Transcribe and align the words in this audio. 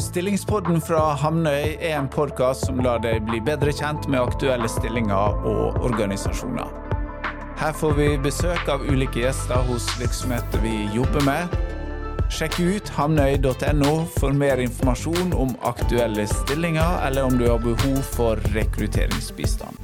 Stillingspodden 0.00 0.80
fra 0.80 1.00
Hamnøy 1.20 1.76
er 1.76 1.98
en 1.98 2.08
podkast 2.08 2.64
som 2.68 2.80
lar 2.84 3.02
deg 3.04 3.24
bli 3.26 3.40
bedre 3.44 3.72
kjent 3.76 4.06
med 4.08 4.22
aktuelle 4.22 4.68
stillinger 4.70 5.44
og 5.48 5.82
organisasjoner. 5.84 6.68
Her 7.60 7.74
får 7.76 7.92
vi 7.98 8.08
besøk 8.24 8.70
av 8.72 8.84
ulike 8.88 9.20
gjester 9.22 9.60
hos 9.68 9.90
virksomheter 10.00 10.64
vi 10.64 10.86
jobber 10.96 11.24
med. 11.28 11.56
Sjekk 12.32 12.56
ut 12.64 12.92
hamnøy.no 12.96 13.92
for 14.16 14.32
mer 14.32 14.62
informasjon 14.64 15.34
om 15.36 15.52
aktuelle 15.68 16.24
stillinger, 16.30 17.02
eller 17.06 17.28
om 17.28 17.36
du 17.36 17.44
har 17.50 17.60
behov 17.60 18.00
for 18.14 18.40
rekrutteringsbistand. 18.56 19.76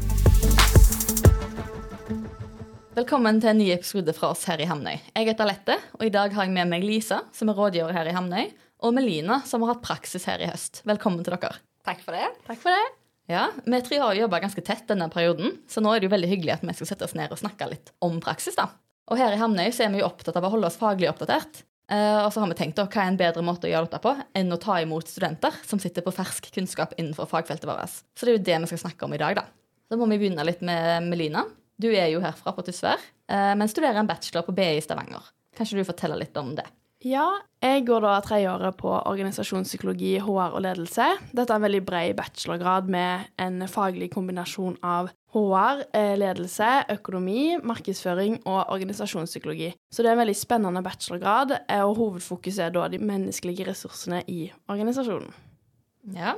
Velkommen 2.99 3.37
til 3.39 3.53
en 3.53 3.61
ny 3.61 3.69
episode 3.71 4.11
fra 4.17 4.33
oss 4.33 4.41
her 4.49 4.59
i 4.59 4.67
Hamnøy. 4.67 4.97
Jeg 5.13 5.29
heter 5.29 5.47
Lette, 5.47 5.77
og 6.01 6.09
i 6.09 6.11
dag 6.11 6.33
har 6.35 6.49
jeg 6.49 6.57
med 6.57 6.73
meg 6.73 6.83
Lisa, 6.83 7.21
som 7.37 7.53
er 7.53 7.55
rådgiver 7.61 7.93
her 7.95 8.09
i 8.11 8.17
Hamnøy, 8.17 8.49
og 8.79 8.95
Melina, 8.95 9.41
som 9.47 9.65
har 9.65 9.75
hatt 9.75 9.85
praksis 9.85 10.27
her 10.29 10.43
i 10.43 10.49
høst. 10.51 10.83
Velkommen 10.89 11.25
til 11.27 11.35
dere. 11.35 11.59
Takk 11.87 12.03
for 12.05 12.17
det. 12.17 12.29
Takk 12.47 12.61
for 12.63 12.75
det. 12.75 12.85
Ja, 13.29 13.51
Vi 13.65 13.81
tre 13.85 13.99
har 14.01 14.17
jobba 14.17 14.41
ganske 14.41 14.63
tett 14.65 14.87
denne 14.89 15.11
perioden, 15.13 15.59
så 15.69 15.83
nå 15.85 15.93
er 15.93 16.01
det 16.01 16.09
jo 16.09 16.15
veldig 16.15 16.31
hyggelig 16.31 16.55
at 16.55 16.63
vi 16.65 16.77
skal 16.77 16.89
sette 16.93 17.05
oss 17.05 17.17
ned 17.19 17.33
og 17.35 17.41
snakke 17.41 17.69
litt 17.69 17.93
om 18.05 18.21
praksis. 18.25 18.57
da. 18.57 18.71
Og 19.11 19.19
her 19.21 19.35
i 19.35 19.41
Hamnøy 19.41 19.69
så 19.73 19.85
er 19.85 19.93
vi 19.93 20.01
jo 20.01 20.09
opptatt 20.09 20.37
av 20.37 20.47
å 20.47 20.53
holde 20.53 20.69
oss 20.69 20.79
faglig 20.81 21.11
oppdatert. 21.11 21.63
Eh, 21.91 22.21
og 22.23 22.33
så 22.33 22.41
har 22.41 22.49
vi 22.49 22.57
tenkt 22.57 22.77
da, 22.77 22.85
hva 22.89 23.05
er 23.05 23.13
en 23.13 23.21
bedre 23.21 23.45
måte 23.45 23.69
å 23.69 23.71
gjøre 23.73 23.89
dette 23.89 24.01
på 24.05 24.13
enn 24.37 24.53
å 24.53 24.61
ta 24.61 24.77
imot 24.81 25.09
studenter 25.09 25.55
som 25.65 25.81
sitter 25.81 26.05
på 26.05 26.13
fersk 26.13 26.51
kunnskap 26.53 26.93
innenfor 27.01 27.29
fagfeltet 27.31 27.69
vårt. 27.69 28.01
Så 28.17 28.27
det 28.27 28.33
er 28.33 28.37
jo 28.39 28.47
det 28.49 28.59
vi 28.65 28.71
skal 28.73 28.83
snakke 28.87 29.09
om 29.09 29.17
i 29.17 29.21
dag, 29.21 29.41
da. 29.41 29.47
Så 29.89 29.97
må 29.97 30.09
vi 30.11 30.21
begynne 30.21 30.45
litt 30.45 30.61
med 30.65 31.09
Melina. 31.09 31.47
Du 31.81 31.89
er 31.89 32.11
jo 32.13 32.21
herfra 32.21 32.53
på 32.53 32.65
Tysvær, 32.67 33.01
eh, 33.29 33.55
men 33.57 33.69
studerer 33.69 34.01
en 34.01 34.09
bachelor 34.09 34.45
på 34.45 34.53
BI 34.57 34.75
i 34.77 34.85
Stavanger. 34.85 35.33
Kanskje 35.57 35.81
du 35.81 35.89
forteller 35.89 36.21
litt 36.21 36.37
om 36.37 36.53
det? 36.59 36.67
Ja, 37.07 37.29
jeg 37.63 37.85
går 37.87 38.03
da 38.03 38.17
tredjeåret 38.27 38.75
på 38.81 38.91
organisasjonspsykologi, 38.91 40.17
HR 40.19 40.57
og 40.59 40.65
ledelse. 40.65 41.05
Dette 41.31 41.55
er 41.55 41.61
en 41.61 41.63
veldig 41.63 41.81
bred 41.87 42.17
bachelorgrad 42.19 42.91
med 42.91 43.29
en 43.39 43.63
faglig 43.71 44.09
kombinasjon 44.11 44.75
av 44.83 45.13
HR, 45.31 45.85
eh, 45.95 46.17
ledelse, 46.19 46.67
økonomi, 46.91 47.61
markedsføring 47.63 48.41
og 48.45 48.75
organisasjonspsykologi. 48.75 49.71
Så 49.95 50.03
det 50.03 50.11
er 50.11 50.17
en 50.17 50.25
veldig 50.25 50.37
spennende 50.37 50.83
bachelorgrad, 50.83 51.61
eh, 51.69 51.85
og 51.85 51.97
hovedfokus 51.97 52.59
er 52.59 52.71
da 52.75 52.89
de 52.89 52.99
menneskelige 52.99 53.69
ressursene 53.71 54.25
i 54.27 54.51
organisasjonen. 54.69 55.31
Ja. 56.17 56.35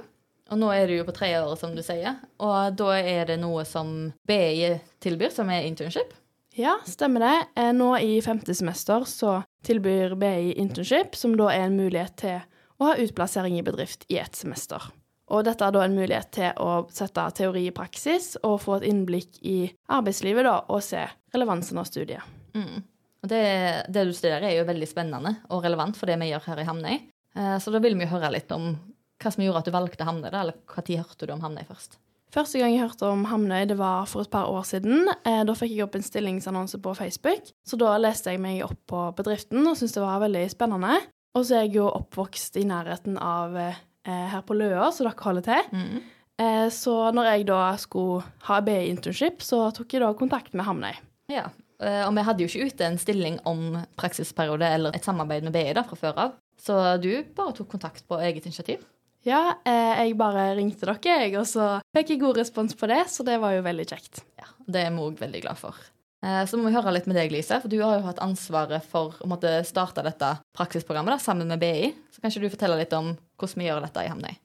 Og 0.51 0.59
nå 0.59 0.69
er 0.75 0.87
du 0.89 0.97
jo 0.99 1.05
på 1.05 1.15
tredjeåret, 1.15 1.59
som 1.59 1.75
du 1.75 1.83
sier. 1.83 2.19
Og 2.39 2.77
da 2.77 2.91
er 2.99 3.25
det 3.25 3.41
noe 3.41 3.65
som 3.65 4.13
BI 4.27 4.81
tilbyr, 5.01 5.31
som 5.33 5.49
er 5.49 5.63
internship. 5.63 6.13
Ja, 6.55 6.79
stemmer 6.87 7.21
det. 7.21 7.63
Eh, 7.63 7.73
Nå 7.73 7.99
i 7.99 8.23
femte 8.23 8.55
semester 8.55 9.05
så 9.07 9.43
tilbyr 9.65 10.15
BI 10.19 10.53
internship, 10.59 11.15
som 11.17 11.37
da 11.39 11.51
er 11.55 11.69
en 11.69 11.77
mulighet 11.79 12.17
til 12.21 12.41
å 12.81 12.91
ha 12.91 12.97
utplassering 12.99 13.59
i 13.59 13.63
bedrift 13.67 14.07
i 14.11 14.19
ett 14.19 14.35
semester. 14.35 14.83
Og 15.31 15.45
dette 15.47 15.63
er 15.63 15.75
da 15.75 15.85
en 15.87 15.95
mulighet 15.95 16.33
til 16.35 16.51
å 16.59 16.89
sette 16.91 17.29
teori 17.39 17.69
i 17.69 17.75
praksis 17.75 18.33
og 18.43 18.59
få 18.65 18.81
et 18.81 18.89
innblikk 18.91 19.39
i 19.47 19.59
arbeidslivet 19.95 20.49
da, 20.49 20.57
og 20.67 20.83
se 20.83 21.05
relevansen 21.35 21.79
av 21.79 21.87
studiet. 21.87 22.25
Mm. 22.57 22.83
Og 23.21 23.29
det, 23.31 23.45
det 23.93 24.07
du 24.09 24.13
studerer, 24.17 24.49
er 24.49 24.57
jo 24.59 24.67
veldig 24.67 24.89
spennende 24.91 25.37
og 25.53 25.63
relevant 25.63 25.99
for 25.99 26.11
det 26.11 26.19
vi 26.19 26.33
gjør 26.33 26.49
her 26.51 26.63
i 26.65 26.67
Hamnøy. 26.67 26.97
Eh, 27.37 27.57
Så 27.63 27.71
da 27.71 27.79
vil 27.85 27.95
vi 28.01 28.11
høre 28.11 28.33
litt 28.35 28.51
om 28.57 28.73
hva 29.21 29.31
som 29.31 29.45
gjorde 29.45 29.63
at 29.63 29.69
du 29.69 29.77
valgte 29.77 30.09
Hamnøy, 30.09 30.33
eller 30.33 30.83
tid 30.83 31.05
hørte 31.05 31.29
du 31.29 31.35
om 31.37 31.45
Hamnøy 31.45 31.63
først? 31.69 32.01
Første 32.31 32.61
gang 32.61 32.71
jeg 32.77 32.85
hørte 32.85 33.09
om 33.11 33.25
Hamnøy, 33.27 33.65
det 33.67 33.77
var 33.81 34.05
for 34.07 34.23
et 34.23 34.31
par 34.31 34.47
år 34.47 34.63
siden. 34.69 35.09
Eh, 35.27 35.41
Da 35.45 35.55
fikk 35.59 35.73
jeg 35.75 35.83
opp 35.89 35.97
en 35.99 36.05
stillingsannonse 36.07 36.79
på 36.83 36.93
Facebook, 36.95 37.51
så 37.67 37.77
da 37.81 37.97
leste 37.99 38.31
jeg 38.31 38.39
meg 38.43 38.63
opp 38.63 38.79
på 38.87 39.01
bedriften 39.19 39.67
og 39.67 39.75
syntes 39.77 39.97
det 39.97 40.05
var 40.05 40.21
veldig 40.23 40.45
spennende. 40.53 41.01
Og 41.35 41.45
så 41.47 41.57
er 41.59 41.65
jeg 41.67 41.75
jo 41.81 41.89
oppvokst 41.91 42.57
i 42.61 42.65
nærheten 42.67 43.19
av 43.19 43.57
eh, 43.59 43.75
her 44.07 44.43
på 44.47 44.55
Løa, 44.55 44.91
så 44.95 45.07
dere 45.09 45.25
holder 45.27 45.47
til. 45.49 45.71
Mm. 45.75 45.99
Eh, 46.41 46.69
Så 46.71 46.95
når 47.15 47.25
jeg 47.33 47.47
da 47.51 47.77
skulle 47.77 48.23
ha 48.47 48.61
BI-internship, 48.61 49.43
så 49.43 49.73
tok 49.75 49.93
jeg 49.93 50.01
da 50.03 50.13
kontakt 50.15 50.55
med 50.55 50.67
Hamnøy. 50.67 50.95
Ja, 51.31 51.49
og 51.81 52.13
vi 52.15 52.23
hadde 52.27 52.43
jo 52.45 52.49
ikke 52.51 52.67
ute 52.75 52.85
en 52.85 52.99
stilling 52.99 53.39
om 53.49 53.79
praksisperiode 53.97 54.67
eller 54.69 54.93
et 54.95 55.05
samarbeid 55.07 55.43
med 55.47 55.53
BI 55.55 55.73
da 55.73 55.83
fra 55.87 55.97
før 55.97 56.19
av. 56.19 56.33
Så 56.61 56.75
du 57.01 57.23
bare 57.37 57.55
tok 57.57 57.71
kontakt 57.73 58.03
på 58.07 58.19
eget 58.21 58.45
initiativ. 58.45 58.83
Ja, 59.27 59.55
eh, 59.69 60.01
jeg 60.07 60.17
bare 60.17 60.55
ringte 60.57 60.87
dere, 60.89 60.99
jeg, 61.21 61.35
og 61.37 61.45
så 61.49 61.67
fikk 61.97 62.15
jeg 62.15 62.23
god 62.23 62.39
respons 62.41 62.77
på 62.79 62.89
det, 62.89 63.03
så 63.13 63.25
det 63.27 63.37
var 63.43 63.53
jo 63.57 63.65
veldig 63.67 63.87
kjekt. 63.91 64.23
Ja, 64.41 64.49
Det 64.67 64.87
er 64.87 64.95
vi 64.95 65.03
òg 65.05 65.19
veldig 65.21 65.43
glad 65.45 65.59
for. 65.61 65.77
Eh, 66.25 66.45
Så 66.47 66.57
må 66.57 66.69
vi 66.69 66.75
høre 66.77 66.93
litt 66.93 67.07
med 67.07 67.17
deg, 67.17 67.33
Lise, 67.33 67.61
for 67.61 67.69
du 67.69 67.79
har 67.83 67.99
jo 67.99 68.07
hatt 68.07 68.21
ansvaret 68.25 68.83
for 68.85 69.17
å 69.21 69.65
starte 69.65 70.03
dette 70.05 70.39
praksisprogrammet 70.57 71.17
da, 71.17 71.19
sammen 71.19 71.49
med 71.49 71.61
BI. 71.61 71.93
Så 72.13 72.21
kanskje 72.21 72.41
du 72.41 72.49
forteller 72.51 72.79
litt 72.81 72.93
om 72.97 73.17
hvordan 73.39 73.61
vi 73.61 73.69
gjør 73.69 73.83
dette 73.85 74.05
i 74.05 74.09
Hamnøy? 74.09 74.37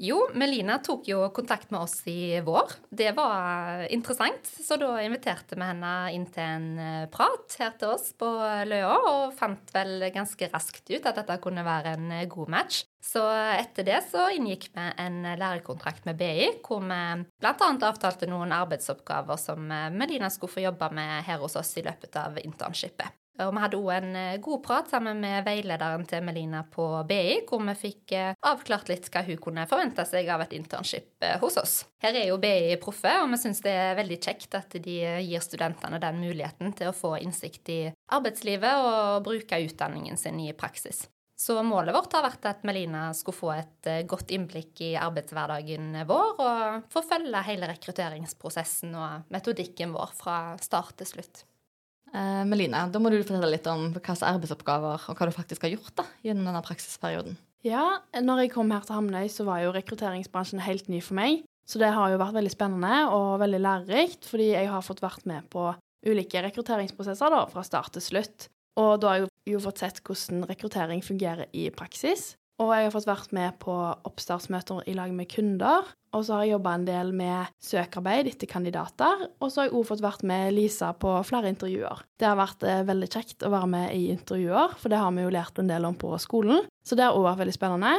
Jo, 0.00 0.16
Melina 0.32 0.78
tok 0.80 1.08
jo 1.10 1.26
kontakt 1.36 1.68
med 1.70 1.82
oss 1.84 1.98
i 2.08 2.40
vår. 2.40 2.72
Det 2.88 3.10
var 3.12 3.82
interessant, 3.92 4.46
så 4.48 4.78
da 4.80 4.94
inviterte 5.04 5.58
vi 5.58 5.66
henne 5.68 5.90
inn 6.16 6.24
til 6.32 6.40
en 6.40 6.68
eh, 6.80 7.08
prat 7.12 7.58
her 7.60 7.74
til 7.76 7.92
oss 7.92 8.06
på 8.16 8.30
Løa, 8.70 8.94
og 9.10 9.34
fant 9.36 9.74
vel 9.76 10.06
ganske 10.14 10.48
raskt 10.54 10.88
ut 10.88 11.04
at 11.04 11.20
dette 11.20 11.36
kunne 11.44 11.66
være 11.68 11.92
en 11.98 12.08
eh, 12.16 12.24
god 12.32 12.48
match. 12.56 12.80
Så 13.04 13.26
etter 13.58 13.84
det 13.84 14.00
så 14.08 14.30
inngikk 14.32 14.70
vi 14.72 14.88
en 15.04 15.20
lærekontrakt 15.36 16.08
med 16.08 16.16
BI, 16.16 16.48
hvor 16.64 16.80
vi 16.80 17.00
bl.a. 17.44 17.54
avtalte 17.92 18.28
noen 18.30 18.56
arbeidsoppgaver 18.56 19.36
som 19.40 19.68
eh, 19.68 19.90
Melina 19.92 20.32
skulle 20.32 20.56
få 20.56 20.64
jobbe 20.64 20.94
med 20.96 21.26
her 21.28 21.44
hos 21.44 21.60
oss 21.60 21.76
i 21.76 21.84
løpet 21.84 22.16
av 22.16 22.40
internshipet. 22.40 23.19
Og 23.40 23.52
vi 23.54 23.62
hadde 23.62 23.78
òg 23.78 23.90
en 23.94 24.16
eh, 24.18 24.38
god 24.42 24.62
prat 24.64 24.90
sammen 24.90 25.20
med 25.22 25.44
veilederen 25.46 26.04
til 26.08 26.24
Melina 26.26 26.64
på 26.68 26.84
BI, 27.08 27.40
hvor 27.48 27.62
vi 27.64 27.76
fikk 27.78 28.14
eh, 28.16 28.32
avklart 28.50 28.90
litt 28.90 29.06
hva 29.12 29.22
hun 29.26 29.38
kunne 29.40 29.66
forvente 29.70 30.04
seg 30.08 30.28
av 30.32 30.44
et 30.44 30.56
internship 30.58 31.24
eh, 31.24 31.38
hos 31.40 31.56
oss. 31.60 31.76
Her 32.04 32.18
er 32.18 32.28
jo 32.28 32.40
BI 32.42 32.74
proffe, 32.82 33.12
og 33.22 33.30
vi 33.32 33.40
syns 33.40 33.62
det 33.64 33.72
er 33.72 33.96
veldig 34.00 34.18
kjekt 34.20 34.58
at 34.58 34.76
de 34.76 34.98
gir 35.24 35.46
studentene 35.46 36.02
den 36.02 36.20
muligheten 36.20 36.74
til 36.76 36.90
å 36.90 36.96
få 36.96 37.14
innsikt 37.22 37.72
i 37.72 37.80
arbeidslivet 38.12 38.84
og 38.84 39.24
bruke 39.24 39.62
utdanningen 39.64 40.20
sin 40.20 40.42
i 40.42 40.52
praksis. 40.56 41.06
Så 41.40 41.54
målet 41.64 41.96
vårt 41.96 42.12
har 42.12 42.26
vært 42.26 42.44
at 42.50 42.66
Melina 42.68 43.06
skulle 43.16 43.38
få 43.38 43.54
et 43.54 43.88
godt 44.10 44.34
innblikk 44.36 44.82
i 44.84 44.90
arbeidshverdagen 45.00 46.02
vår, 46.04 46.34
og 46.36 46.90
få 46.92 47.00
følge 47.14 47.40
hele 47.46 47.70
rekrutteringsprosessen 47.70 48.92
og 48.92 49.32
metodikken 49.32 49.96
vår 49.96 50.12
fra 50.18 50.36
start 50.60 50.98
til 51.00 51.08
slutt. 51.14 51.46
Eh, 52.10 52.42
Melina, 52.48 52.86
da 52.90 52.98
må 53.02 53.12
du 53.12 53.20
fortelle 53.20 53.52
litt 53.52 53.68
om 53.70 53.90
hva 53.94 54.02
slags 54.02 54.26
arbeidsoppgaver 54.26 55.06
og 55.10 55.20
hva 55.20 55.28
du 55.28 55.36
faktisk 55.36 55.66
har 55.66 55.74
gjort 55.76 55.94
da, 56.02 56.06
gjennom 56.26 56.48
denne 56.48 56.62
praksisperioden. 56.66 57.38
Ja, 57.66 58.00
når 58.16 58.46
jeg 58.46 58.54
kom 58.54 58.72
her 58.72 58.84
til 58.86 58.96
Hamnøy, 58.96 59.28
så 59.28 59.44
var 59.44 59.60
jo 59.62 59.74
rekrutteringsbransjen 59.76 60.62
helt 60.64 60.88
ny 60.88 61.02
for 61.04 61.18
meg. 61.18 61.44
Så 61.68 61.78
det 61.78 61.92
har 61.94 62.10
jo 62.10 62.18
vært 62.18 62.34
veldig 62.34 62.50
spennende 62.50 62.94
og 63.14 63.36
veldig 63.42 63.60
lærerikt, 63.62 64.26
fordi 64.26 64.48
jeg 64.54 64.70
har 64.72 64.82
fått 64.82 65.04
vært 65.04 65.26
med 65.28 65.46
på 65.52 65.68
ulike 66.08 66.40
rekrutteringsprosesser 66.46 67.30
da, 67.30 67.44
fra 67.52 67.62
start 67.66 67.92
til 67.94 68.06
slutt. 68.06 68.48
Og 68.80 68.96
da 69.02 69.12
har 69.12 69.20
jeg 69.20 69.54
jo 69.54 69.62
fått 69.62 69.82
sett 69.82 70.00
hvordan 70.02 70.46
rekruttering 70.48 71.04
fungerer 71.04 71.50
i 71.52 71.68
praksis. 71.74 72.32
Og 72.60 72.74
jeg 72.74 72.86
har 72.86 72.92
fått 72.92 73.08
vært 73.08 73.32
med 73.32 73.56
på 73.62 73.72
oppstartsmøter 74.04 74.84
i 74.90 74.94
lag 74.98 75.12
med 75.16 75.30
kunder. 75.32 75.88
Og 76.12 76.26
så 76.26 76.36
har 76.36 76.44
jeg 76.44 76.54
jobba 76.56 76.74
en 76.76 76.84
del 76.84 77.12
med 77.16 77.52
søkarbeid 77.64 78.28
etter 78.28 78.50
kandidater. 78.50 79.26
Og 79.40 79.48
så 79.48 79.62
har 79.62 79.70
jeg 79.70 79.76
òg 79.78 79.86
fått 79.88 80.04
vært 80.04 80.24
med 80.28 80.52
Lisa 80.56 80.90
på 80.92 81.14
flere 81.24 81.52
intervjuer. 81.52 82.04
Det 82.20 82.28
har 82.28 82.36
vært 82.40 82.66
eh, 82.68 82.82
veldig 82.88 83.08
kjekt 83.08 83.46
å 83.46 83.52
være 83.54 83.70
med 83.72 83.94
i 83.96 84.10
intervjuer, 84.12 84.76
for 84.80 84.92
det 84.92 85.00
har 85.00 85.14
vi 85.16 85.24
jo 85.24 85.32
lært 85.32 85.60
en 85.62 85.70
del 85.70 85.88
om 85.88 85.96
på 85.96 86.12
skolen. 86.20 86.66
Så 86.84 86.98
det 86.98 87.06
har 87.06 87.16
òg 87.16 87.30
vært 87.30 87.44
veldig 87.46 87.56
spennende. 87.56 87.94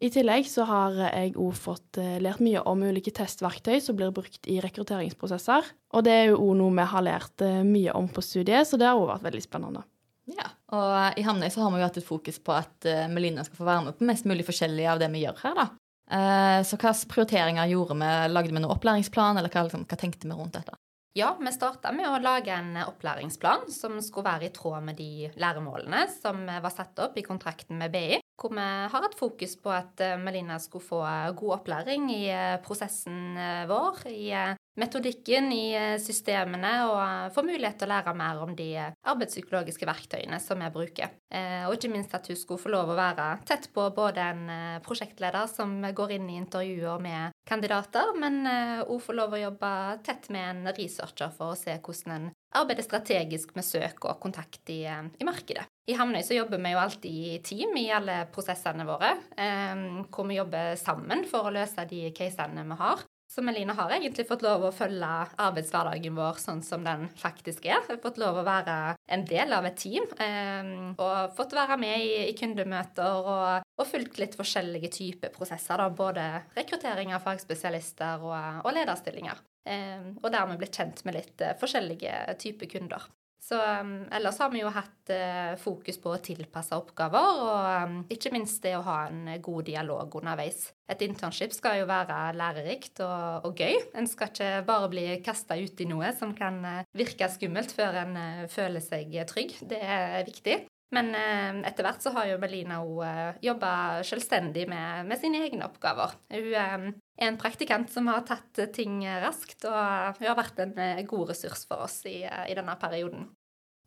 I 0.00 0.08
tillegg 0.08 0.46
så 0.48 0.64
har 0.64 0.96
jeg 0.96 1.34
òg 1.36 1.56
fått 1.60 2.00
eh, 2.00 2.16
lært 2.24 2.40
mye 2.42 2.64
om 2.66 2.82
ulike 2.82 3.12
testverktøy 3.14 3.76
som 3.84 3.98
blir 3.98 4.14
brukt 4.16 4.48
i 4.48 4.56
rekrutteringsprosesser. 4.64 5.70
Og 5.92 6.06
det 6.06 6.16
er 6.16 6.30
jo 6.32 6.40
òg 6.40 6.54
noe 6.58 6.74
vi 6.80 6.90
har 6.96 7.04
lært 7.04 7.44
eh, 7.44 7.60
mye 7.68 7.94
om 7.94 8.08
på 8.10 8.24
studiet, 8.24 8.66
så 8.66 8.80
det 8.80 8.88
har 8.88 8.98
òg 8.98 9.12
vært 9.12 9.28
veldig 9.28 9.44
spennende. 9.44 9.84
Ja, 10.30 10.48
og 10.72 11.18
i 11.18 11.24
Hamnøy 11.26 11.48
så 11.50 11.64
har 11.64 11.72
vi 11.74 11.80
jo 11.80 11.86
hatt 11.88 11.98
et 12.00 12.06
fokus 12.06 12.38
på 12.42 12.54
at 12.56 12.86
eh, 12.88 13.06
Melina 13.10 13.44
skal 13.46 13.60
få 13.60 13.68
være 13.68 13.84
med 13.88 13.98
på 13.98 14.06
mest 14.08 14.28
mulig 14.28 14.46
forskjellig 14.48 14.86
av 14.90 15.00
det 15.02 15.10
vi 15.14 15.24
gjør 15.24 15.40
her, 15.44 15.58
da. 15.58 15.66
Eh, 16.10 16.60
Så 16.66 16.78
hva 16.80 16.92
prioriteringer 17.14 17.70
gjorde 17.70 17.96
vi? 18.00 18.12
Lagde 18.34 18.52
vi 18.52 18.58
noen 18.58 18.70
opplæringsplan, 18.74 19.38
eller 19.38 19.52
hva, 19.52 19.66
liksom, 19.66 19.86
hva 19.86 19.98
tenkte 20.00 20.28
vi 20.30 20.38
rundt 20.38 20.56
dette? 20.58 20.76
Ja, 21.18 21.32
vi 21.40 21.50
starta 21.50 21.90
med 21.90 22.06
å 22.06 22.20
lage 22.22 22.54
en 22.54 22.76
opplæringsplan 22.84 23.66
som 23.74 23.96
skulle 24.04 24.28
være 24.30 24.46
i 24.46 24.52
tråd 24.54 24.84
med 24.86 24.96
de 25.00 25.30
læremålene 25.42 26.04
som 26.20 26.44
var 26.46 26.70
satt 26.70 26.98
opp 27.02 27.18
i 27.18 27.24
kontrakten 27.26 27.80
med 27.80 27.90
BI. 27.90 28.20
Hvor 28.40 28.54
vi 28.56 28.62
har 28.64 29.02
hatt 29.04 29.18
fokus 29.18 29.52
på 29.60 29.68
at 29.74 30.00
eh, 30.00 30.16
Melina 30.16 30.56
skulle 30.62 30.86
få 30.86 31.00
god 31.36 31.58
opplæring 31.58 32.06
i 32.14 32.22
eh, 32.32 32.56
prosessen 32.64 33.36
eh, 33.36 33.66
vår, 33.68 34.06
i 34.08 34.30
eh, 34.32 34.54
metodikken, 34.80 35.50
i 35.52 35.74
eh, 35.76 35.98
systemene, 36.00 36.70
og 36.88 36.96
eh, 37.02 37.26
få 37.34 37.44
mulighet 37.44 37.76
til 37.82 37.90
å 37.90 37.92
lære 37.92 38.14
mer 38.16 38.40
om 38.40 38.54
de 38.56 38.70
eh, 38.80 38.94
arbeidspsykologiske 39.12 39.84
verktøyene 39.84 40.40
som 40.40 40.64
vi 40.64 40.72
bruker. 40.72 41.12
Eh, 41.28 41.66
Og 41.68 41.76
ikke 41.76 41.92
minst 41.92 42.16
at 42.16 42.32
hun 42.32 42.40
skulle 42.40 42.64
få 42.64 42.72
lov 42.72 42.94
å 42.94 42.96
være 42.96 43.28
tett 43.44 43.68
på 43.76 43.90
både 43.92 44.30
en 44.32 44.42
eh, 44.56 44.80
prosjektleder 44.88 45.50
som 45.52 45.76
går 45.84 46.16
inn 46.16 46.32
i 46.32 46.40
intervjuer 46.40 47.04
med 47.04 47.36
kandidater, 47.50 48.14
men 48.16 48.44
òg 48.86 49.00
få 49.02 49.14
lov 49.16 49.34
å 49.34 49.44
jobbe 49.44 49.70
tett 50.06 50.28
med 50.32 50.48
en 50.48 50.76
researcher 50.76 51.32
for 51.34 51.52
å 51.52 51.58
se 51.58 51.74
hvordan 51.76 52.14
en 52.14 52.30
arbeide 52.58 52.84
strategisk 52.84 53.54
med 53.56 53.66
søk 53.66 54.04
og 54.08 54.18
kontakt 54.22 54.72
i, 54.72 54.82
i 54.86 55.26
markedet. 55.26 55.66
I 55.90 55.96
Hamnøy 55.98 56.22
så 56.26 56.36
jobber 56.36 56.60
vi 56.62 56.74
jo 56.74 56.82
alltid 56.82 57.22
i 57.30 57.38
team 57.46 57.76
i 57.78 57.88
alle 57.94 58.24
prosessene 58.34 58.86
våre, 58.88 59.14
eh, 59.36 59.86
hvor 60.10 60.28
vi 60.28 60.38
jobber 60.38 60.76
sammen 60.80 61.24
for 61.30 61.48
å 61.48 61.54
løse 61.54 61.86
de 61.90 62.08
casene 62.16 62.66
vi 62.66 62.78
har. 62.82 63.06
Så 63.30 63.42
Melina 63.46 63.76
har 63.78 63.92
egentlig 63.94 64.24
fått 64.26 64.42
lov 64.42 64.64
å 64.66 64.72
følge 64.74 65.08
arbeidshverdagen 65.38 66.16
vår 66.16 66.38
sånn 66.42 66.64
som 66.66 66.82
den 66.82 67.04
faktisk 67.18 67.68
er. 67.68 67.78
Har 67.86 68.00
fått 68.02 68.18
lov 68.18 68.40
å 68.40 68.46
være 68.46 68.96
en 69.06 69.22
del 69.28 69.54
av 69.54 69.68
et 69.68 69.76
team. 69.78 70.08
Eh, 70.18 70.72
og 70.96 71.36
fått 71.38 71.54
være 71.54 71.76
med 71.78 72.02
i, 72.02 72.10
i 72.32 72.34
kundemøter 72.34 73.20
og, 73.20 73.68
og, 73.78 73.86
fulgt 73.86 74.18
litt 74.18 74.34
forskjellige 74.38 74.90
typer 74.98 75.30
prosesser. 75.36 75.78
Da, 75.78 75.86
både 75.94 76.26
rekruttering 76.58 77.14
av 77.14 77.22
fagspesialister 77.22 78.26
og, 78.26 78.64
og 78.64 78.74
lederstillinger. 78.74 79.38
Eh, 79.68 80.12
og 80.22 80.30
dermed 80.32 80.60
blitt 80.60 80.76
kjent 80.76 81.02
med 81.04 81.18
litt 81.18 81.42
eh, 81.44 81.56
forskjellige 81.60 82.38
typer 82.40 82.70
kunder. 82.70 83.08
Så 83.40 83.56
um, 83.56 84.04
ellers 84.12 84.36
har 84.38 84.50
vi 84.52 84.60
jo 84.60 84.70
hatt 84.70 85.10
uh, 85.10 85.56
fokus 85.58 85.96
på 85.98 86.12
å 86.12 86.20
tilpasse 86.22 86.76
oppgaver, 86.76 87.38
og 87.40 87.86
um, 87.88 87.94
ikke 88.12 88.30
minst 88.34 88.60
det 88.62 88.74
å 88.76 88.84
ha 88.84 88.98
en 89.08 89.30
god 89.40 89.64
dialog 89.70 90.12
underveis. 90.20 90.66
Et 90.92 91.06
internship 91.06 91.54
skal 91.56 91.80
jo 91.80 91.88
være 91.88 92.18
lærerikt 92.36 93.00
og, 93.06 93.48
og 93.48 93.62
gøy. 93.64 93.78
En 93.96 94.06
skal 94.10 94.28
ikke 94.30 94.50
bare 94.68 94.90
bli 94.92 95.06
kasta 95.24 95.56
ut 95.56 95.80
i 95.80 95.88
noe 95.88 96.12
som 96.20 96.36
kan 96.36 96.60
uh, 96.62 96.82
virke 96.96 97.30
skummelt 97.32 97.72
før 97.74 98.02
en 98.02 98.20
føler 98.52 98.84
seg 98.84 99.16
trygg. 99.32 99.56
Det 99.72 99.80
er 99.80 100.20
viktig. 100.28 100.60
Men 100.90 101.14
etter 101.14 101.86
hvert 101.86 102.02
så 102.02 102.10
har 102.16 102.24
jo 102.26 102.38
Melina 102.42 102.80
òg 102.82 103.36
jobba 103.46 104.00
selvstendig 104.02 104.64
med, 104.66 105.04
med, 105.06 105.20
sine 105.22 105.44
egne 105.46 105.68
oppgaver. 105.68 106.16
Hun 106.34 106.96
en 107.20 107.36
praktikant 107.40 107.90
som 107.92 108.08
har 108.10 108.24
tatt 108.28 108.62
ting 108.74 109.02
raskt, 109.22 109.66
og 109.68 110.20
hun 110.20 110.28
har 110.28 110.38
vært 110.38 110.62
en 110.64 110.74
god 111.08 111.34
ressurs 111.34 111.66
for 111.68 111.84
oss 111.84 112.00
i, 112.08 112.22
i 112.24 112.56
denne 112.56 112.76
perioden. 112.80 113.28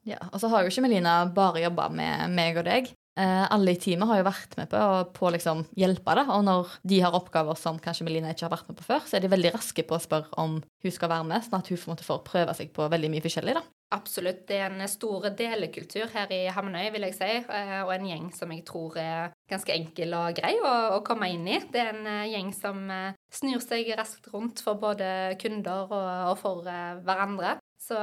Ja, 0.04 0.20
og 0.32 0.42
så 0.42 0.50
har 0.52 0.64
jo 0.64 0.72
ikke 0.72 0.84
Melina 0.84 1.22
bare 1.32 1.64
jobba 1.64 1.88
med 1.94 2.34
meg 2.36 2.60
og 2.60 2.68
deg. 2.68 2.92
Eh, 3.14 3.44
alle 3.54 3.76
i 3.76 3.78
teamet 3.78 4.10
har 4.10 4.20
jo 4.20 4.26
vært 4.26 4.56
med 4.58 4.72
på 4.74 5.28
å 5.28 5.32
liksom 5.36 5.64
hjelpe 5.78 6.16
det. 6.18 6.26
Og 6.34 6.42
når 6.48 6.74
de 6.90 7.00
har 7.06 7.16
oppgaver 7.16 7.58
som 7.60 7.78
kanskje 7.82 8.08
Melina 8.08 8.34
ikke 8.34 8.48
har 8.48 8.56
vært 8.56 8.72
med 8.72 8.80
på 8.80 8.88
før, 8.88 9.06
så 9.08 9.18
er 9.18 9.24
de 9.24 9.32
veldig 9.32 9.54
raske 9.54 9.86
på 9.88 9.96
å 9.96 10.02
spørre 10.02 10.34
om 10.42 10.58
hun 10.60 10.96
skal 10.96 11.12
være 11.14 11.28
med, 11.30 11.46
sånn 11.46 11.62
at 11.62 11.70
hun 11.72 11.80
får, 11.80 12.04
får 12.08 12.24
prøve 12.28 12.58
seg 12.58 12.74
på 12.76 12.90
veldig 12.96 13.14
mye 13.14 13.24
forskjellig. 13.24 13.56
da. 13.60 13.64
Absolutt. 13.94 14.44
Det 14.50 14.58
er 14.58 14.74
en 14.74 14.90
stor 14.90 15.30
delekultur 15.38 16.10
her 16.16 16.34
i 16.34 16.44
Hamnøy, 16.52 16.88
vil 16.96 17.08
jeg 17.08 17.18
si. 17.20 17.32
Eh, 17.46 17.80
og 17.84 17.94
en 17.96 18.10
gjeng 18.10 18.28
som 18.36 18.52
jeg 18.56 18.66
tror 18.68 18.98
er 19.00 19.33
ganske 19.50 19.76
enkel 19.76 20.16
og 20.18 20.38
grei 20.38 20.54
å, 20.62 20.74
å 20.98 21.02
komme 21.06 21.30
inn 21.34 21.46
i. 21.50 21.60
Det 21.72 21.82
er 21.82 21.92
en 21.92 22.08
eh, 22.10 22.30
gjeng 22.34 22.54
som 22.56 22.80
eh, 22.94 23.18
snur 23.34 23.64
seg 23.64 23.92
raskt 24.00 24.32
rundt 24.34 24.64
for 24.64 24.80
både 24.82 25.36
kunder 25.42 25.90
og, 25.90 26.08
og 26.32 26.40
for 26.42 26.64
hverandre. 26.64 27.58
Så 27.84 28.00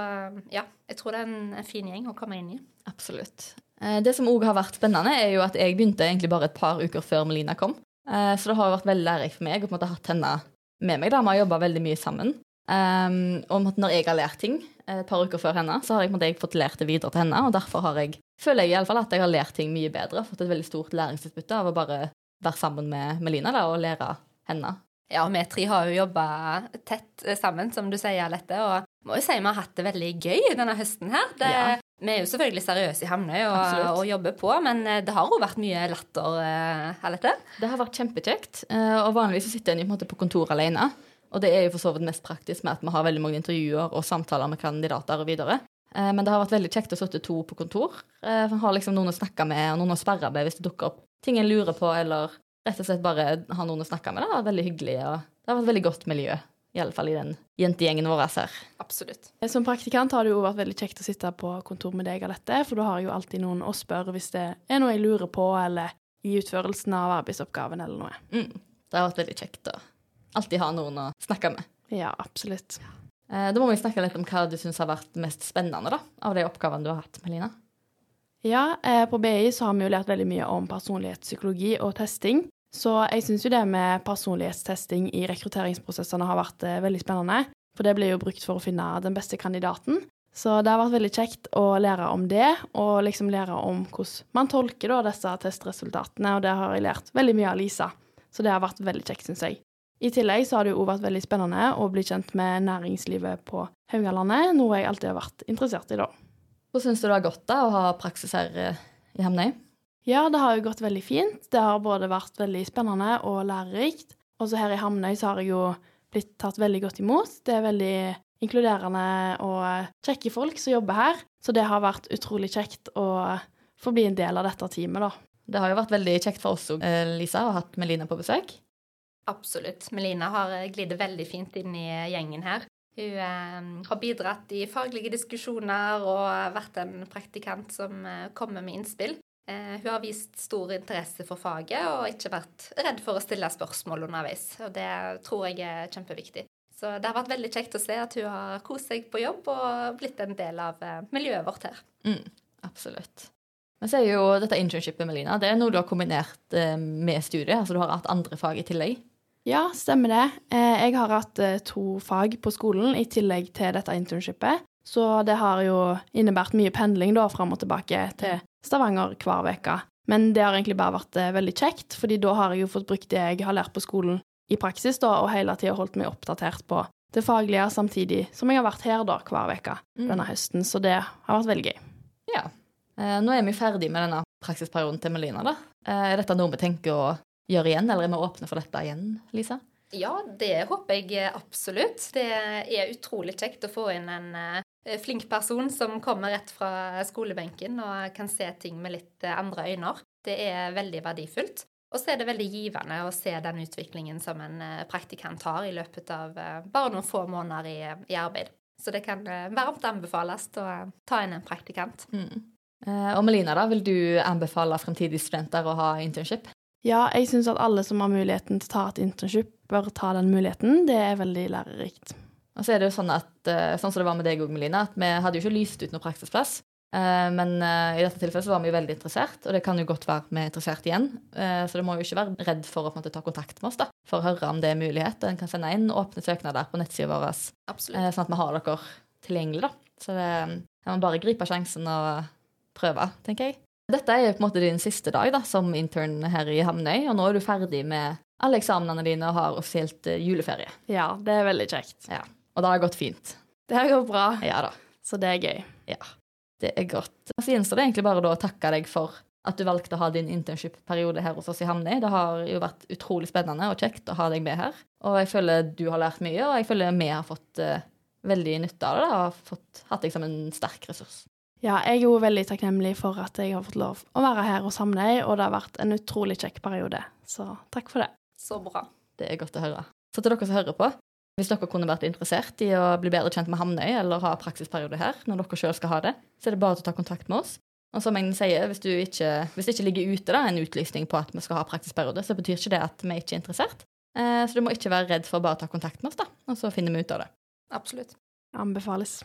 ja, 0.53 0.67
jeg 0.91 0.99
tror 0.99 1.17
det 1.17 1.25
er 1.25 1.31
en 1.33 1.67
fin 1.67 1.89
gjeng 1.89 2.11
å 2.11 2.17
komme 2.17 2.37
inn 2.41 2.55
i. 2.59 2.61
Absolutt. 2.91 3.55
Eh, 3.81 4.01
det 4.05 4.13
som 4.17 4.29
òg 4.29 4.45
har 4.45 4.57
vært 4.57 4.77
spennende, 4.77 5.15
er 5.17 5.33
jo 5.35 5.45
at 5.45 5.57
jeg 5.57 5.77
begynte 5.77 6.05
egentlig 6.07 6.31
bare 6.33 6.51
et 6.51 6.57
par 6.57 6.83
uker 6.83 7.05
før 7.05 7.27
Melina 7.29 7.57
kom. 7.59 7.79
Eh, 8.09 8.35
så 8.37 8.51
det 8.51 8.59
har 8.59 8.75
vært 8.77 8.89
veldig 8.91 9.07
lærerikt 9.07 9.39
for 9.39 9.49
meg 9.49 9.65
å 9.65 9.69
på 9.69 9.73
en 9.73 9.79
måte 9.79 9.91
hatt 9.91 10.13
henne 10.13 10.37
med 10.85 11.01
meg. 11.01 11.13
da, 11.13 11.23
Vi 11.23 11.33
har 11.33 11.43
jobba 11.43 11.63
veldig 11.65 11.85
mye 11.85 12.01
sammen. 12.01 12.35
Um, 12.71 13.41
og 13.51 13.73
når 13.83 13.97
jeg 13.97 14.05
har 14.07 14.15
lært 14.15 14.39
ting 14.39 14.61
et 14.87 15.09
par 15.09 15.25
uker 15.27 15.41
før 15.43 15.57
henne, 15.59 15.81
så 15.83 15.97
har 15.97 16.05
jeg, 16.05 16.13
på 16.13 16.21
en 16.21 16.23
jeg 16.23 16.39
fått 16.39 16.55
lært 16.55 16.79
det 16.79 16.87
videre 16.87 17.11
til 17.11 17.25
henne. 17.25 17.41
Og 17.49 17.55
derfor 17.57 17.83
har 17.83 17.99
jeg, 17.99 18.21
føler 18.41 18.67
jeg 18.67 18.75
i 18.75 18.79
alle 18.81 18.89
fall 18.89 19.03
at 19.03 19.13
jeg 19.15 19.23
har 19.23 19.31
lært 19.31 19.57
ting 19.57 19.73
mye 19.75 19.93
bedre. 19.93 20.25
Fått 20.29 20.45
et 20.45 20.53
veldig 20.53 20.67
stort 20.67 20.97
læringsutbytte 20.97 21.59
av 21.61 21.71
å 21.71 21.77
bare 21.77 22.07
være 22.41 22.61
sammen 22.61 22.89
med 22.91 23.21
Melina 23.25 23.53
da, 23.55 23.67
og 23.69 23.81
lære 23.83 24.15
henne. 24.51 24.79
Ja, 25.11 25.25
vi 25.27 25.43
tre 25.51 25.65
har 25.67 25.89
jo 25.91 25.97
jobba 26.05 26.25
tett 26.87 27.25
sammen, 27.41 27.73
som 27.75 27.89
du 27.91 27.99
sier, 27.99 28.23
Alette. 28.25 28.61
Og 28.63 29.09
må 29.09 29.17
jo 29.19 29.25
si 29.25 29.35
vi 29.35 29.49
har 29.49 29.57
hatt 29.59 29.73
det 29.75 29.87
veldig 29.89 30.11
gøy 30.23 30.53
denne 30.55 30.77
høsten 30.79 31.11
her. 31.11 31.33
Det, 31.41 31.51
ja. 31.51 31.79
Vi 32.01 32.13
er 32.15 32.23
jo 32.23 32.29
selvfølgelig 32.31 32.63
seriøse 32.65 33.05
i 33.05 33.11
Hamnøy 33.11 33.41
og, 33.43 33.57
og, 33.91 34.05
jobber 34.09 34.37
på, 34.39 34.53
men 34.65 34.85
eh, 34.89 35.03
det 35.05 35.13
har 35.13 35.27
jo 35.29 35.41
vært 35.43 35.59
mye 35.61 35.83
latter, 35.91 36.39
eh, 36.45 37.03
Alette? 37.11 37.35
Det 37.61 37.69
har 37.69 37.81
vært 37.81 37.99
kjempekjekt. 38.01 38.63
Eh, 38.71 38.97
og 39.03 39.17
vanligvis 39.19 39.51
sitter 39.53 39.77
en 39.77 39.91
på, 39.91 39.99
på 40.15 40.21
kontor 40.23 40.55
alene. 40.55 40.87
Og 41.35 41.43
det 41.43 41.51
er 41.55 41.67
jo 41.67 41.75
for 41.75 41.83
så 41.83 41.93
vidt 41.95 42.07
mest 42.07 42.25
praktisk 42.27 42.65
med 42.65 42.79
at 42.79 42.87
vi 42.87 42.95
har 42.95 43.05
veldig 43.07 43.23
mange 43.23 43.39
intervjuer 43.43 43.93
og 43.93 44.07
samtaler 44.07 44.51
med 44.51 44.63
kandidater 44.63 45.21
og 45.21 45.29
videre. 45.29 45.61
Men 45.95 46.23
det 46.23 46.31
har 46.31 46.43
vært 46.45 46.53
veldig 46.55 46.71
kjekt 46.71 46.93
å 46.95 46.99
sitte 47.01 47.19
to 47.25 47.41
på 47.43 47.57
kontor. 47.59 47.97
Ha 48.23 48.61
har 48.63 48.75
liksom 48.77 48.95
noen 48.95 49.11
å 49.11 49.15
snakke 49.17 49.43
med 49.49 49.73
og 49.73 49.81
noen 49.81 49.97
å 49.97 49.99
sperre 49.99 50.31
med 50.31 50.47
hvis 50.47 50.61
det 50.61 50.67
dukker 50.69 50.93
opp 50.93 51.01
ting 51.25 51.41
en 51.41 51.49
lurer 51.49 51.75
på, 51.77 51.89
eller 51.93 52.31
rett 52.67 52.81
og 52.81 52.87
slett 52.87 53.03
bare 53.03 53.27
ha 53.51 53.67
noen 53.67 53.83
å 53.83 53.89
snakke 53.89 54.13
med. 54.15 54.23
Det 54.23 54.29
har 54.29 54.39
vært 54.39 54.51
veldig 54.53 54.67
hyggelig, 54.69 54.97
og 55.03 55.19
det 55.27 55.53
har 55.53 55.59
vært 55.61 55.71
veldig 55.73 55.85
godt 55.89 56.07
miljø. 56.11 56.39
Iallfall 56.79 57.09
i 57.11 57.17
den 57.17 57.33
jentegjengen 57.59 58.07
vår 58.07 58.21
her. 58.37 58.59
Absolutt. 58.79 59.33
Som 59.51 59.65
praktikant 59.67 60.13
har 60.15 60.23
det 60.23 60.31
jo 60.31 60.45
vært 60.45 60.61
veldig 60.61 60.77
kjekt 60.79 61.03
å 61.03 61.07
sitte 61.07 61.33
på 61.35 61.57
kontor 61.67 61.97
med 61.99 62.07
deg, 62.07 62.23
Alette, 62.23 62.61
for 62.69 62.79
da 62.79 62.87
har 62.87 63.01
jeg 63.01 63.09
jo 63.09 63.15
alltid 63.17 63.43
noen 63.43 63.65
å 63.67 63.75
spørre 63.75 64.15
hvis 64.15 64.31
det 64.37 64.45
er 64.55 64.83
noe 64.83 64.93
jeg 64.95 65.03
lurer 65.03 65.27
på, 65.35 65.49
eller 65.59 65.97
i 66.23 66.37
utførelsen 66.39 66.95
av 66.95 67.17
arbeidsoppgaven 67.17 67.83
eller 67.83 68.05
noe. 68.05 68.21
Mm. 68.31 68.63
Det 68.91 68.99
har 68.99 69.09
vært 69.09 69.23
veldig 69.25 69.37
kjekt 69.41 69.73
å 69.73 69.77
alltid 70.39 70.63
ha 70.63 70.71
noen 70.77 71.03
å 71.03 71.11
snakke 71.27 71.51
med. 71.57 71.67
Ja, 71.91 72.15
absolutt. 72.23 72.79
Eh, 72.79 73.00
da 73.31 73.61
må 73.62 73.69
vi 73.71 73.79
snakke 73.79 74.03
litt 74.03 74.17
om 74.19 74.25
hva 74.27 74.44
du 74.50 74.56
syns 74.59 74.81
har 74.82 74.88
vært 74.91 75.15
mest 75.23 75.44
spennende 75.47 75.93
da, 75.94 76.00
av 76.27 76.35
de 76.35 76.43
oppgavene 76.49 76.82
du 76.82 76.91
har 76.91 77.05
hatt, 77.05 77.21
Melina. 77.23 77.53
Ja, 78.43 78.77
eh, 78.82 79.06
på 79.06 79.19
BI 79.19 79.53
så 79.53 79.65
har 79.65 79.75
vi 79.75 79.85
jo 79.85 79.93
lært 79.93 80.09
veldig 80.09 80.27
mye 80.29 80.47
om 80.49 80.69
personlighetspsykologi 80.69 81.75
og 81.85 81.93
testing. 81.99 82.47
Så 82.73 82.94
jeg 83.11 83.25
syns 83.27 83.44
jo 83.44 83.53
det 83.53 83.61
med 83.69 84.05
personlighetstesting 84.06 85.11
i 85.19 85.27
rekrutteringsprosessene 85.29 86.29
har 86.29 86.38
vært 86.38 86.65
eh, 86.65 86.81
veldig 86.81 87.03
spennende. 87.03 87.43
For 87.77 87.87
det 87.87 87.94
blir 87.99 88.15
jo 88.15 88.23
brukt 88.23 88.44
for 88.47 88.56
å 88.56 88.65
finne 88.65 88.87
den 89.05 89.17
beste 89.17 89.37
kandidaten. 89.41 90.00
Så 90.33 90.61
det 90.62 90.73
har 90.73 90.81
vært 90.81 90.94
veldig 90.94 91.12
kjekt 91.12 91.50
å 91.59 91.65
lære 91.83 92.06
om 92.15 92.29
det, 92.31 92.49
og 92.79 93.03
liksom 93.05 93.33
lære 93.33 93.56
om 93.56 93.83
hvordan 93.91 94.29
man 94.38 94.49
tolker 94.49 94.94
da, 94.94 95.03
disse 95.11 95.35
testresultatene. 95.44 96.37
Og 96.38 96.44
det 96.47 96.55
har 96.62 96.76
jeg 96.76 96.87
lært 96.87 97.12
veldig 97.19 97.37
mye 97.37 97.50
av 97.53 97.61
Lisa. 97.61 97.91
Så 98.31 98.47
det 98.47 98.55
har 98.55 98.62
vært 98.62 98.81
veldig 98.81 99.05
kjekt, 99.05 99.26
syns 99.26 99.44
jeg. 99.44 99.61
I 100.00 100.08
tillegg 100.14 100.47
så 100.49 100.56
har 100.56 100.67
det 100.67 100.73
jo 100.73 100.87
vært 100.88 101.05
veldig 101.05 101.20
spennende 101.20 101.70
å 101.76 101.88
bli 101.93 102.05
kjent 102.06 102.32
med 102.38 102.64
næringslivet 102.64 103.43
på 103.49 103.67
Haugalandet, 103.93 104.55
noe 104.56 104.79
jeg 104.79 104.88
alltid 104.88 105.11
har 105.11 105.19
vært 105.19 105.44
interessert 105.44 105.93
i 105.93 105.99
da. 106.00 106.06
Hvordan 106.70 106.87
syns 106.87 107.02
du 107.02 107.08
det 107.08 107.17
har 107.17 107.26
gått 107.26 107.44
da 107.50 107.58
å 107.67 107.75
ha 107.75 107.82
praksis 108.00 108.32
her 108.37 108.55
eh, 108.55 108.81
i 109.19 109.26
Hemnøy? 109.26 109.50
Ja, 110.08 110.25
det 110.32 110.41
har 110.41 110.56
jo 110.56 110.64
gått 110.64 110.81
veldig 110.81 111.02
fint. 111.05 111.50
Det 111.52 111.61
har 111.61 111.82
både 111.85 112.08
vært 112.11 112.41
veldig 112.41 112.62
spennende 112.69 113.19
og 113.29 113.43
lærerikt. 113.50 114.17
Også 114.41 114.56
her 114.56 114.73
i 114.73 114.81
Hamnøy 114.81 115.12
så 115.19 115.32
har 115.32 115.43
jeg 115.43 115.50
jo 115.50 115.64
blitt 116.11 116.32
tatt 116.41 116.58
veldig 116.62 116.81
godt 116.87 117.02
imot. 117.02 117.35
Det 117.44 117.58
er 117.58 117.67
veldig 117.67 117.97
inkluderende 118.41 119.05
og 119.44 119.91
kjekke 120.06 120.32
folk 120.32 120.56
som 120.62 120.79
jobber 120.79 120.97
her. 120.97 121.20
Så 121.44 121.52
det 121.56 121.67
har 121.69 121.85
vært 121.85 122.08
utrolig 122.14 122.49
kjekt 122.55 122.88
å 122.97 123.37
få 123.81 123.93
bli 123.97 124.06
en 124.08 124.17
del 124.17 124.41
av 124.41 124.49
dette 124.49 124.70
teamet, 124.73 125.05
da. 125.05 125.12
Det 125.50 125.61
har 125.61 125.73
jo 125.73 125.79
vært 125.81 125.93
veldig 125.93 126.17
kjekt 126.23 126.41
for 126.41 126.56
oss 126.56 126.70
òg, 126.73 126.82
eh, 126.87 127.17
Lisa, 127.19 127.44
å 127.44 127.52
ha 127.52 127.61
hatt 127.61 127.76
Melina 127.80 128.07
på 128.09 128.19
besøk. 128.19 128.54
Absolutt. 129.29 129.91
Melina 129.93 130.31
har 130.33 130.55
glidd 130.73 130.95
veldig 130.99 131.27
fint 131.29 131.57
inn 131.61 131.75
i 131.77 131.89
gjengen 132.12 132.45
her. 132.47 132.65
Hun 132.97 133.19
eh, 133.23 133.67
har 133.87 133.99
bidratt 134.00 134.53
i 134.57 134.65
faglige 134.71 135.12
diskusjoner 135.12 136.03
og 136.03 136.55
vært 136.57 136.81
en 136.83 137.05
praktikant 137.11 137.71
som 137.75 138.07
eh, 138.07 138.31
kommer 138.35 138.65
med 138.65 138.81
innspill. 138.81 139.19
Eh, 139.50 139.77
hun 139.81 139.91
har 139.93 140.00
vist 140.03 140.39
stor 140.39 140.73
interesse 140.75 141.25
for 141.27 141.41
faget 141.41 141.87
og 141.89 142.09
ikke 142.11 142.33
vært 142.33 142.71
redd 142.79 143.03
for 143.05 143.19
å 143.19 143.25
stille 143.25 143.50
spørsmål 143.50 144.09
underveis. 144.09 144.49
Og 144.65 144.73
det 144.75 144.91
tror 145.27 145.49
jeg 145.49 145.62
er 145.67 145.91
kjempeviktig. 145.93 146.47
Så 146.81 146.95
det 146.97 147.11
har 147.11 147.17
vært 147.17 147.33
veldig 147.35 147.50
kjekt 147.53 147.77
å 147.77 147.83
se 147.83 147.97
at 148.00 148.15
hun 148.17 148.31
har 148.31 148.62
kost 148.65 148.89
seg 148.89 149.11
på 149.12 149.21
jobb 149.21 149.49
og 149.53 149.99
blitt 150.00 150.21
en 150.25 150.37
del 150.39 150.62
av 150.65 150.81
eh, 150.85 151.03
miljøet 151.12 151.45
vårt 151.47 151.67
her. 151.69 151.83
Mm, 152.09 152.23
absolutt. 152.69 153.29
Men 153.81 153.91
så 153.91 154.00
er 154.00 154.11
jo 154.15 154.25
dette 154.41 154.59
internshipet, 154.61 155.07
Melina, 155.09 155.39
det 155.41 155.49
er 155.49 155.59
noe 155.61 155.73
du 155.73 155.79
har 155.81 155.89
kombinert 155.89 156.57
eh, 156.57 156.77
med 156.81 157.21
studiet? 157.25 157.59
Altså 157.59 157.77
du 157.77 157.83
har 157.83 157.93
hatt 157.93 158.09
andre 158.12 158.39
fag 158.41 158.61
i 158.61 158.67
tillegg? 158.71 159.00
Ja, 159.49 159.70
stemmer 159.75 160.12
det. 160.12 160.25
Jeg 160.52 160.92
har 160.99 161.12
hatt 161.14 161.40
to 161.64 161.97
fag 162.04 162.37
på 162.44 162.52
skolen 162.52 162.92
i 162.99 163.06
tillegg 163.09 163.49
til 163.56 163.73
dette 163.73 163.94
internshipet. 163.97 164.66
Så 164.85 165.23
det 165.23 165.37
har 165.40 165.62
jo 165.64 165.78
innebært 166.16 166.56
mye 166.59 166.73
pendling 166.75 167.14
da, 167.16 167.28
fram 167.32 167.54
og 167.54 167.61
tilbake 167.62 168.02
til 168.20 168.40
Stavanger 168.64 169.14
hver 169.20 169.49
uke. 169.49 169.76
Men 170.11 170.32
det 170.35 170.42
har 170.42 170.56
egentlig 170.56 170.78
bare 170.78 170.97
vært 170.99 171.18
eh, 171.20 171.35
veldig 171.37 171.54
kjekt, 171.54 171.94
fordi 171.99 172.18
da 172.23 172.32
har 172.35 172.54
jeg 172.54 172.64
jo 172.64 172.70
fått 172.73 172.88
brukt 172.88 173.11
det 173.12 173.20
jeg 173.20 173.44
har 173.47 173.54
lært 173.54 173.75
på 173.76 173.82
skolen 173.85 174.18
i 174.50 174.59
praksis, 174.59 174.99
da, 174.99 175.20
og 175.23 175.30
hele 175.30 175.54
tida 175.61 175.76
holdt 175.78 175.99
meg 176.00 176.11
oppdatert 176.11 176.64
på 176.66 176.82
det 177.14 177.23
faglige, 177.26 177.68
samtidig 177.75 178.25
som 178.35 178.50
jeg 178.50 178.59
har 178.59 178.66
vært 178.66 178.87
her 178.87 179.04
da 179.06 179.18
hver 179.23 179.52
uke 179.54 179.76
mm. 179.78 180.09
denne 180.09 180.26
høsten. 180.26 180.66
Så 180.66 180.82
det 180.82 180.97
har 180.99 181.30
vært 181.30 181.50
veldig 181.52 181.66
gøy. 181.70 181.78
Ja. 182.35 182.44
Eh, 182.99 183.18
nå 183.23 183.35
er 183.37 183.47
vi 183.47 183.54
ferdig 183.54 183.90
med 183.92 184.09
denne 184.09 184.25
praksisperioden 184.42 184.99
til 185.02 185.14
Melina, 185.14 185.44
da. 185.47 185.54
Eh, 185.87 186.06
er 186.11 186.23
dette 186.23 186.38
noe 186.38 186.50
vi 186.56 186.62
tenker 186.64 186.97
å 186.97 187.04
gjøre 187.50 187.73
igjen, 187.73 187.90
eller 187.90 188.07
er 188.07 188.14
vi 188.14 188.23
åpne 188.25 188.49
for 188.50 188.61
dette 188.61 188.85
igjen, 188.87 189.04
Lisa? 189.37 189.61
Ja, 189.90 190.12
det 190.38 190.69
håper 190.71 191.00
jeg 191.00 191.33
absolutt. 191.35 192.04
Det 192.14 192.28
er 192.30 192.92
utrolig 192.92 193.35
kjekt 193.40 193.66
å 193.66 193.73
få 193.73 193.88
inn 193.97 194.07
en 194.12 194.28
Eh, 194.85 195.00
flink 195.00 195.28
person 195.28 195.71
som 195.71 196.00
kommer 196.00 196.30
rett 196.30 196.50
fra 196.50 197.04
skolebenken 197.04 197.80
og 197.85 198.14
kan 198.16 198.28
se 198.28 198.49
ting 198.61 198.78
med 198.83 198.95
litt 198.97 199.25
eh, 199.25 199.38
andre 199.38 199.69
øyne. 199.69 199.92
Det 200.25 200.37
er 200.49 200.73
veldig 200.76 201.02
verdifullt. 201.04 201.66
Og 201.90 201.99
så 201.99 202.12
er 202.12 202.21
det 202.21 202.28
veldig 202.28 202.47
givende 202.47 203.00
å 203.02 203.11
se 203.12 203.33
den 203.42 203.61
utviklingen 203.64 204.21
som 204.23 204.40
en 204.40 204.61
eh, 204.64 204.87
praktikant 204.88 205.42
har 205.45 205.66
i 205.66 205.75
løpet 205.76 206.12
av 206.14 206.38
bare 206.64 206.95
noen 206.95 207.07
få 207.07 207.26
måneder 207.28 207.69
i, 207.69 207.78
i 208.14 208.16
arbeid. 208.16 208.54
Så 208.80 208.95
det 208.95 209.02
kan 209.04 209.21
varmt 209.52 209.85
anbefales 209.85 210.47
å 210.57 210.64
ta 211.04 211.19
inn 211.21 211.35
en 211.37 211.45
praktikant. 211.45 212.07
Mm. 212.16 212.47
Og 212.88 213.21
Melina, 213.26 213.52
da, 213.52 213.66
vil 213.69 213.83
du 213.85 213.97
anbefale 214.25 214.78
fremtidige 214.80 215.21
studenter 215.21 215.66
å 215.69 215.75
ha 215.76 215.88
internship? 216.00 216.49
Ja, 216.87 217.11
jeg 217.13 217.29
syns 217.29 217.49
at 217.51 217.59
alle 217.61 217.83
som 217.85 218.01
har 218.01 218.09
muligheten 218.13 218.61
til 218.61 218.69
å 218.71 218.73
ta 218.73 218.87
et 218.89 219.01
internship, 219.05 219.51
bør 219.71 219.91
ta 219.95 220.15
den 220.17 220.31
muligheten. 220.33 220.87
Det 220.89 220.97
er 220.97 221.19
veldig 221.21 221.45
lærerikt. 221.53 222.15
Og 222.57 222.65
så 222.67 222.75
er 222.75 222.81
det 222.81 222.89
jo 222.91 222.97
sånn 222.97 223.13
at, 223.15 223.31
eh, 223.49 223.77
sånn 223.81 223.93
som 223.93 224.01
det 224.01 224.09
var 224.09 224.17
med 224.19 224.25
deg 224.27 224.41
òg, 224.41 224.51
Melina, 224.51 224.83
at 224.89 224.97
vi 224.99 225.07
hadde 225.07 225.39
jo 225.39 225.45
ikke 225.45 225.55
lyst 225.59 225.83
ut 225.85 225.93
noen 225.93 226.03
praksisplass. 226.03 226.63
Eh, 226.93 227.31
Men 227.31 227.63
eh, 227.63 228.01
i 228.01 228.03
dette 228.03 228.19
tilfellet 228.19 228.45
så 228.45 228.51
var 228.51 228.61
vi 228.65 228.69
jo 228.73 228.75
veldig 228.75 228.97
interessert, 228.97 229.47
og 229.47 229.53
det 229.55 229.63
kan 229.63 229.79
jo 229.79 229.85
godt 229.87 230.07
være 230.09 230.25
vi 230.31 230.41
er 230.41 230.49
interessert 230.51 230.89
igjen. 230.89 231.07
Eh, 231.37 231.67
Så 231.67 231.79
du 231.79 231.83
må 231.87 231.95
jo 231.95 232.03
ikke 232.03 232.19
være 232.19 232.47
redd 232.49 232.65
for 232.67 232.83
å 232.83 232.91
på 232.91 232.97
en 232.99 233.03
måte, 233.05 233.13
ta 233.13 233.21
kontakt 233.23 233.63
med 233.63 233.69
oss 233.71 233.77
da, 233.79 233.87
for 234.09 234.19
å 234.19 234.27
høre 234.27 234.49
om 234.51 234.61
det 234.61 234.73
er 234.73 234.81
mulighet. 234.81 235.23
En 235.23 235.37
kan 235.37 235.49
sende 235.49 235.71
inn 235.73 235.87
åpne 235.91 236.25
søknader 236.25 236.67
på 236.73 236.81
nettsida 236.81 237.07
vår, 237.13 237.53
Absolutt. 237.71 238.15
sånn 238.17 238.25
at 238.27 238.33
vi 238.33 238.41
har 238.41 238.59
dere 238.59 238.79
tilgjengelig. 239.23 239.61
da. 239.63 239.71
Så 240.01 240.17
det, 240.17 240.65
jeg 240.85 240.95
må 240.97 241.01
bare 241.01 241.21
gripe 241.21 241.47
sjansen 241.47 241.87
og 241.87 242.25
prøve, 242.75 243.13
tenker 243.23 243.53
jeg. 243.53 243.57
Dette 243.90 244.14
er 244.14 244.32
på 244.32 244.42
en 244.42 244.47
måte 244.47 244.62
din 244.62 244.78
siste 244.82 245.12
dag 245.14 245.32
da, 245.35 245.42
som 245.47 245.70
intern 245.75 246.20
her 246.30 246.49
i 246.52 246.61
Hamnøy, 246.66 247.09
og 247.11 247.16
nå 247.18 247.28
er 247.28 247.38
du 247.38 247.44
ferdig 247.44 247.82
med 247.88 248.20
alle 248.40 248.61
eksamenene 248.61 249.04
dine 249.04 249.28
og 249.28 249.37
har 249.37 249.59
offisielt 249.61 250.06
eh, 250.09 250.20
juleferie. 250.23 250.70
Ja, 250.90 251.12
det 251.20 251.35
er 251.35 251.49
veldig 251.49 251.66
kjekt. 251.70 251.99
Ja. 252.09 252.23
Og 252.56 252.64
det 252.64 252.70
har 252.73 252.82
gått 252.82 252.99
fint. 252.99 253.35
Det 253.68 253.76
har 253.76 253.90
gått 253.92 254.09
bra, 254.09 254.28
Ja 254.44 254.62
da. 254.66 254.70
så 255.06 255.18
det 255.20 255.35
er 255.35 255.42
gøy. 255.44 255.64
Ja, 255.90 256.00
det 256.62 256.73
er 256.76 256.87
godt. 256.90 257.35
Så 257.35 257.52
gjenstår 257.52 257.80
det 257.80 257.88
egentlig 257.88 258.06
bare 258.06 258.23
da 258.25 258.32
å 258.35 258.40
takke 258.40 258.73
deg 258.75 258.88
for 258.90 259.18
at 259.49 259.56
du 259.56 259.64
valgte 259.64 259.97
å 259.97 260.00
ha 260.02 260.11
din 260.12 260.28
internship-periode 260.28 261.23
her 261.25 261.37
hos 261.37 261.49
oss 261.49 261.62
i 261.64 261.68
Hamnøy. 261.68 261.97
Det 262.02 262.11
har 262.12 262.42
jo 262.49 262.59
vært 262.61 262.85
utrolig 262.92 263.30
spennende 263.30 263.70
og 263.73 263.80
kjekt 263.80 264.11
å 264.12 264.16
ha 264.18 264.28
deg 264.32 264.44
med 264.44 264.59
her. 264.61 264.82
Og 265.09 265.16
jeg 265.23 265.30
føler 265.32 265.70
du 265.78 265.87
har 265.88 266.02
lært 266.02 266.20
mye, 266.25 266.42
og 266.44 266.59
jeg 266.59 266.68
føler 266.68 266.99
vi 266.99 267.09
har 267.09 267.25
fått 267.25 267.62
uh, 267.64 267.78
veldig 268.28 268.59
nytte 268.66 268.90
av 268.90 268.99
det. 268.99 269.06
og 269.06 269.14
har 269.16 269.38
fått 269.49 269.85
hatt 269.88 270.04
deg 270.04 270.12
som 270.12 270.26
en 270.26 270.37
sterk 270.52 270.85
ressurs. 270.90 271.23
Ja, 271.61 271.76
jeg 271.85 271.99
er 271.99 272.05
jo 272.07 272.14
veldig 272.23 272.47
takknemlig 272.49 272.95
for 272.97 273.19
at 273.21 273.37
jeg 273.37 273.52
har 273.52 273.64
fått 273.67 273.76
lov 273.76 274.00
å 274.17 274.23
være 274.25 274.47
her 274.47 274.62
hos 274.64 274.79
Hamnøy, 274.81 275.21
og 275.26 275.37
det 275.37 275.45
har 275.45 275.52
vært 275.52 275.76
en 275.83 275.93
utrolig 275.93 276.38
kjekk 276.40 276.62
periode. 276.64 277.02
Så 277.29 277.45
takk 277.75 277.93
for 277.93 278.00
det. 278.00 278.09
Så 278.40 278.57
bra. 278.64 278.87
Det 279.21 279.29
er 279.29 279.40
godt 279.40 279.59
å 279.61 279.64
høre. 279.67 279.83
Så 280.14 280.23
til 280.25 280.33
dere 280.33 280.49
som 280.49 280.57
hører 280.57 280.76
på, 280.79 280.88
hvis 281.37 281.50
dere 281.52 281.69
kunne 281.71 281.88
vært 281.88 282.07
interessert 282.09 282.64
i 282.64 282.71
å 282.76 282.95
bli 283.00 283.12
bedre 283.12 283.33
kjent 283.35 283.50
med 283.52 283.61
Hamnøy 283.61 283.90
eller 283.93 284.25
ha 284.25 284.33
praksisperiode 284.40 284.97
her, 285.00 285.21
når 285.29 285.43
dere 285.43 285.59
sjøl 285.61 285.76
skal 285.76 285.93
ha 285.93 285.99
det, 286.09 286.14
så 286.40 286.49
er 286.49 286.57
det 286.57 286.62
bare 286.64 286.81
å 286.81 286.87
ta 286.87 286.95
kontakt 286.97 287.29
med 287.29 287.43
oss. 287.43 287.59
Og 287.93 288.05
som 288.05 288.17
jeg 288.17 288.33
sier, 288.38 288.64
hvis, 288.71 288.81
du 288.81 288.90
ikke, 288.95 289.31
hvis 289.52 289.69
det 289.69 289.75
ikke 289.75 289.87
ligger 289.88 290.14
ute 290.14 290.37
da, 290.37 290.45
en 290.47 290.61
utlysning 290.62 291.09
på 291.11 291.19
at 291.19 291.35
vi 291.35 291.43
skal 291.45 291.59
ha 291.59 291.67
praksisperiode, 291.69 292.23
så 292.25 292.37
betyr 292.38 292.57
ikke 292.57 292.73
det 292.76 292.81
at 292.87 293.05
vi 293.05 293.19
ikke 293.19 293.37
er 293.37 293.43
interessert. 293.43 293.85
Eh, 294.17 294.45
så 294.47 294.57
du 294.57 294.62
må 294.64 294.73
ikke 294.73 294.93
være 294.95 295.11
redd 295.11 295.29
for 295.29 295.43
å 295.43 295.45
bare 295.45 295.61
ta 295.61 295.69
kontakt 295.69 296.00
med 296.00 296.12
oss, 296.12 296.21
da, 296.23 296.29
og 296.49 296.57
så 296.57 296.73
finner 296.73 296.95
vi 296.95 297.05
ut 297.05 297.17
av 297.17 297.26
det. 297.26 297.29
Absolutt. 297.76 298.17
Anbefales. 298.57 299.21